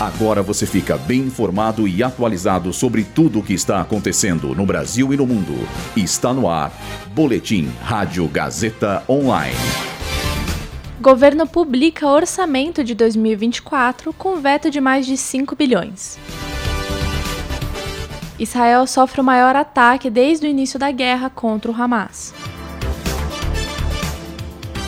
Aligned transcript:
Agora 0.00 0.44
você 0.44 0.64
fica 0.64 0.96
bem 0.96 1.22
informado 1.22 1.88
e 1.88 2.04
atualizado 2.04 2.72
sobre 2.72 3.02
tudo 3.02 3.40
o 3.40 3.42
que 3.42 3.52
está 3.52 3.80
acontecendo 3.80 4.54
no 4.54 4.64
Brasil 4.64 5.12
e 5.12 5.16
no 5.16 5.26
mundo. 5.26 5.54
Está 5.96 6.32
no 6.32 6.48
ar. 6.48 6.70
Boletim 7.12 7.68
Rádio 7.82 8.28
Gazeta 8.28 9.02
Online. 9.08 9.56
Governo 11.00 11.48
publica 11.48 12.06
orçamento 12.06 12.84
de 12.84 12.94
2024 12.94 14.12
com 14.12 14.36
veto 14.36 14.70
de 14.70 14.80
mais 14.80 15.04
de 15.04 15.16
5 15.16 15.56
bilhões. 15.56 16.16
Israel 18.38 18.86
sofre 18.86 19.20
o 19.20 19.24
maior 19.24 19.56
ataque 19.56 20.08
desde 20.08 20.46
o 20.46 20.48
início 20.48 20.78
da 20.78 20.92
guerra 20.92 21.28
contra 21.28 21.72
o 21.72 21.74
Hamas. 21.74 22.32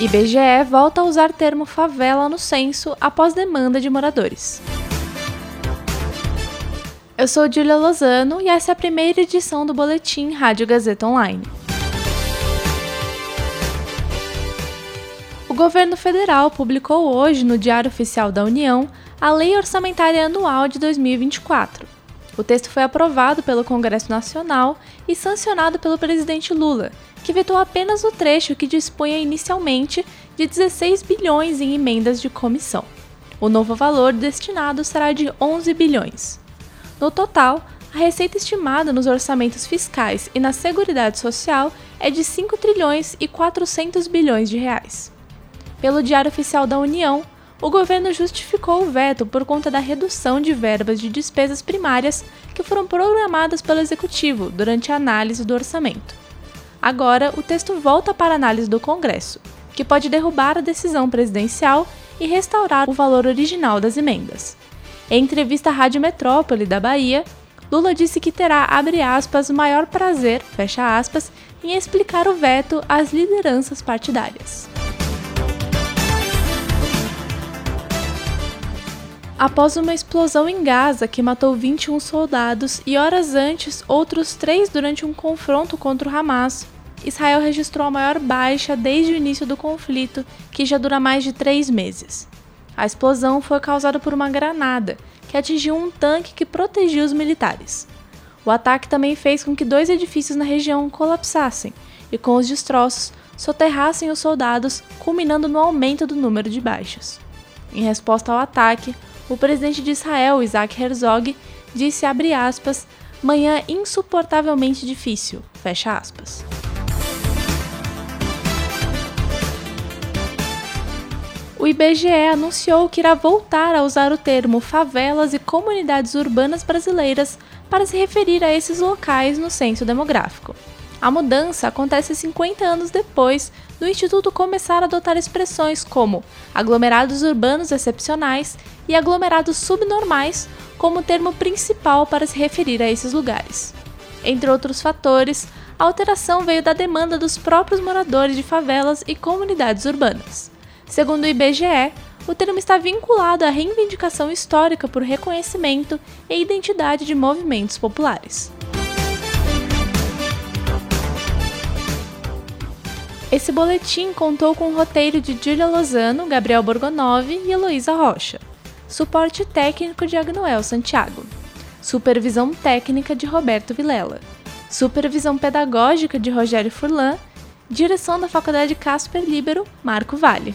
IBGE 0.00 0.64
volta 0.68 1.00
a 1.00 1.04
usar 1.04 1.32
termo 1.32 1.64
favela 1.64 2.28
no 2.28 2.40
censo 2.40 2.96
após 3.00 3.34
demanda 3.34 3.80
de 3.80 3.88
moradores. 3.88 4.60
Eu 7.18 7.26
sou 7.26 7.50
Julia 7.50 7.78
Lozano 7.78 8.42
e 8.42 8.48
essa 8.48 8.72
é 8.72 8.74
a 8.74 8.76
primeira 8.76 9.22
edição 9.22 9.64
do 9.64 9.72
Boletim 9.72 10.32
Rádio 10.32 10.66
Gazeta 10.66 11.06
Online. 11.06 11.42
O 15.48 15.54
governo 15.54 15.96
federal 15.96 16.50
publicou 16.50 17.16
hoje 17.16 17.42
no 17.42 17.56
Diário 17.56 17.88
Oficial 17.88 18.30
da 18.30 18.44
União 18.44 18.86
a 19.18 19.32
Lei 19.32 19.56
Orçamentária 19.56 20.26
Anual 20.26 20.68
de 20.68 20.78
2024. 20.78 21.86
O 22.36 22.44
texto 22.44 22.68
foi 22.68 22.82
aprovado 22.82 23.42
pelo 23.42 23.64
Congresso 23.64 24.10
Nacional 24.10 24.78
e 25.08 25.16
sancionado 25.16 25.78
pelo 25.78 25.96
presidente 25.96 26.52
Lula, 26.52 26.92
que 27.24 27.32
vetou 27.32 27.56
apenas 27.56 28.04
o 28.04 28.12
trecho 28.12 28.54
que 28.54 28.66
dispunha 28.66 29.16
inicialmente 29.16 30.04
de 30.36 30.46
16 30.46 31.02
bilhões 31.02 31.62
em 31.62 31.74
emendas 31.74 32.20
de 32.20 32.28
comissão. 32.28 32.84
O 33.40 33.48
novo 33.48 33.74
valor 33.74 34.12
destinado 34.12 34.84
será 34.84 35.12
de 35.12 35.32
11 35.40 35.72
bilhões. 35.72 36.44
No 37.00 37.10
total, 37.10 37.62
a 37.94 37.98
receita 37.98 38.36
estimada 38.36 38.92
nos 38.92 39.06
orçamentos 39.06 39.66
fiscais 39.66 40.30
e 40.34 40.40
na 40.40 40.52
Seguridade 40.52 41.18
Social 41.18 41.72
é 42.00 42.10
de 42.10 42.24
5 42.24 42.56
trilhões 42.56 43.16
e 43.20 43.28
400 43.28 44.06
bilhões 44.08 44.48
de 44.48 44.56
reais. 44.56 45.12
Pelo 45.80 46.02
Diário 46.02 46.30
Oficial 46.30 46.66
da 46.66 46.78
União, 46.78 47.22
o 47.60 47.70
governo 47.70 48.12
justificou 48.12 48.82
o 48.82 48.90
veto 48.90 49.24
por 49.24 49.44
conta 49.44 49.70
da 49.70 49.78
redução 49.78 50.40
de 50.40 50.52
verbas 50.52 51.00
de 51.00 51.08
despesas 51.08 51.62
primárias 51.62 52.24
que 52.54 52.62
foram 52.62 52.86
programadas 52.86 53.62
pelo 53.62 53.80
executivo 53.80 54.50
durante 54.50 54.92
a 54.92 54.96
análise 54.96 55.44
do 55.44 55.54
orçamento. 55.54 56.14
Agora, 56.80 57.32
o 57.36 57.42
texto 57.42 57.80
volta 57.80 58.12
para 58.12 58.34
análise 58.34 58.68
do 58.68 58.80
Congresso, 58.80 59.40
que 59.72 59.84
pode 59.84 60.08
derrubar 60.08 60.58
a 60.58 60.62
decisão 60.62 61.08
presidencial 61.08 61.86
e 62.20 62.26
restaurar 62.26 62.88
o 62.88 62.94
valor 62.94 63.26
original 63.26 63.80
das 63.80 63.96
emendas. 63.96 64.56
Em 65.08 65.22
entrevista 65.22 65.70
à 65.70 65.72
Rádio 65.72 66.00
Metrópole 66.00 66.66
da 66.66 66.80
Bahia, 66.80 67.24
Lula 67.70 67.94
disse 67.94 68.18
que 68.18 68.32
terá, 68.32 68.64
abre 68.64 69.00
aspas, 69.00 69.48
maior 69.50 69.86
prazer, 69.86 70.42
fecha 70.42 70.98
aspas, 70.98 71.30
em 71.62 71.76
explicar 71.76 72.26
o 72.26 72.34
veto 72.34 72.82
às 72.88 73.12
lideranças 73.12 73.80
partidárias. 73.80 74.68
Após 79.38 79.76
uma 79.76 79.94
explosão 79.94 80.48
em 80.48 80.64
Gaza 80.64 81.06
que 81.06 81.22
matou 81.22 81.54
21 81.54 82.00
soldados 82.00 82.80
e 82.84 82.96
horas 82.96 83.34
antes 83.34 83.84
outros 83.86 84.34
três 84.34 84.68
durante 84.68 85.04
um 85.04 85.12
confronto 85.12 85.76
contra 85.76 86.08
o 86.08 86.16
Hamas, 86.16 86.66
Israel 87.04 87.40
registrou 87.40 87.86
a 87.86 87.90
maior 87.90 88.18
baixa 88.18 88.76
desde 88.76 89.12
o 89.12 89.16
início 89.16 89.46
do 89.46 89.56
conflito, 89.56 90.24
que 90.50 90.64
já 90.64 90.78
dura 90.78 90.98
mais 90.98 91.22
de 91.22 91.32
três 91.32 91.70
meses. 91.70 92.26
A 92.76 92.84
explosão 92.84 93.40
foi 93.40 93.58
causada 93.58 93.98
por 93.98 94.12
uma 94.12 94.28
granada 94.28 94.96
que 95.28 95.36
atingiu 95.36 95.76
um 95.76 95.90
tanque 95.90 96.34
que 96.34 96.44
protegia 96.44 97.04
os 97.04 97.12
militares. 97.12 97.88
O 98.44 98.50
ataque 98.50 98.88
também 98.88 99.16
fez 99.16 99.42
com 99.42 99.56
que 99.56 99.64
dois 99.64 99.88
edifícios 99.88 100.36
na 100.36 100.44
região 100.44 100.88
colapsassem 100.88 101.72
e, 102.12 102.18
com 102.18 102.36
os 102.36 102.46
destroços, 102.46 103.12
soterrassem 103.36 104.10
os 104.10 104.18
soldados, 104.18 104.82
culminando 104.98 105.48
no 105.48 105.58
aumento 105.58 106.06
do 106.06 106.14
número 106.14 106.48
de 106.48 106.60
baixas. 106.60 107.18
Em 107.72 107.82
resposta 107.82 108.32
ao 108.32 108.38
ataque, 108.38 108.94
o 109.28 109.36
presidente 109.36 109.82
de 109.82 109.90
Israel, 109.90 110.42
Isaac 110.42 110.80
Herzog, 110.80 111.36
disse 111.74 112.06
aspas, 112.06 112.86
manhã 113.22 113.62
insuportavelmente 113.68 114.86
difícil, 114.86 115.42
fecha 115.62 115.96
aspas. 115.96 116.44
O 121.58 121.66
IBGE 121.66 122.08
anunciou 122.08 122.88
que 122.88 123.00
irá 123.00 123.14
voltar 123.14 123.74
a 123.74 123.82
usar 123.82 124.12
o 124.12 124.18
termo 124.18 124.60
favelas 124.60 125.32
e 125.32 125.38
comunidades 125.38 126.14
urbanas 126.14 126.62
brasileiras 126.62 127.38
para 127.70 127.86
se 127.86 127.96
referir 127.96 128.44
a 128.44 128.52
esses 128.52 128.78
locais 128.78 129.38
no 129.38 129.50
censo 129.50 129.84
demográfico. 129.84 130.54
A 131.00 131.10
mudança 131.10 131.68
acontece 131.68 132.14
50 132.14 132.64
anos 132.64 132.90
depois 132.90 133.50
do 133.80 133.86
Instituto 133.86 134.30
começar 134.30 134.82
a 134.82 134.86
adotar 134.86 135.16
expressões 135.16 135.82
como 135.82 136.22
aglomerados 136.54 137.22
urbanos 137.22 137.72
excepcionais 137.72 138.58
e 138.86 138.94
aglomerados 138.94 139.56
subnormais 139.56 140.48
como 140.76 141.02
termo 141.02 141.32
principal 141.32 142.06
para 142.06 142.26
se 142.26 142.38
referir 142.38 142.82
a 142.82 142.90
esses 142.90 143.12
lugares. 143.12 143.74
Entre 144.22 144.50
outros 144.50 144.82
fatores, 144.82 145.48
a 145.78 145.84
alteração 145.84 146.42
veio 146.42 146.62
da 146.62 146.72
demanda 146.72 147.18
dos 147.18 147.38
próprios 147.38 147.80
moradores 147.80 148.36
de 148.36 148.42
favelas 148.42 149.02
e 149.06 149.14
comunidades 149.14 149.84
urbanas. 149.84 150.55
Segundo 150.86 151.24
o 151.24 151.26
IBGE, 151.26 151.92
o 152.26 152.34
termo 152.34 152.58
está 152.58 152.78
vinculado 152.78 153.44
à 153.44 153.50
reivindicação 153.50 154.30
histórica 154.30 154.88
por 154.88 155.02
reconhecimento 155.02 156.00
e 156.28 156.40
identidade 156.40 157.04
de 157.04 157.14
movimentos 157.14 157.78
populares. 157.78 158.52
Esse 163.30 163.50
boletim 163.50 164.12
contou 164.12 164.54
com 164.54 164.68
o 164.68 164.76
roteiro 164.76 165.20
de 165.20 165.36
Julia 165.42 165.66
Lozano, 165.66 166.26
Gabriel 166.26 166.62
Borgonov 166.62 167.28
e 167.28 167.50
Heloísa 167.50 167.92
Rocha. 167.92 168.40
Suporte 168.88 169.44
técnico 169.44 170.06
de 170.06 170.16
Agnoel 170.16 170.62
Santiago. 170.62 171.24
Supervisão 171.82 172.54
técnica 172.54 173.16
de 173.16 173.26
Roberto 173.26 173.74
Vilela. 173.74 174.20
Supervisão 174.70 175.36
pedagógica 175.36 176.18
de 176.18 176.30
Rogério 176.30 176.70
Furlan. 176.70 177.16
Direção 177.68 178.18
da 178.18 178.28
Faculdade 178.28 178.76
Casper 178.76 179.22
Libero, 179.22 179.64
Marco 179.82 180.16
Vale. 180.16 180.54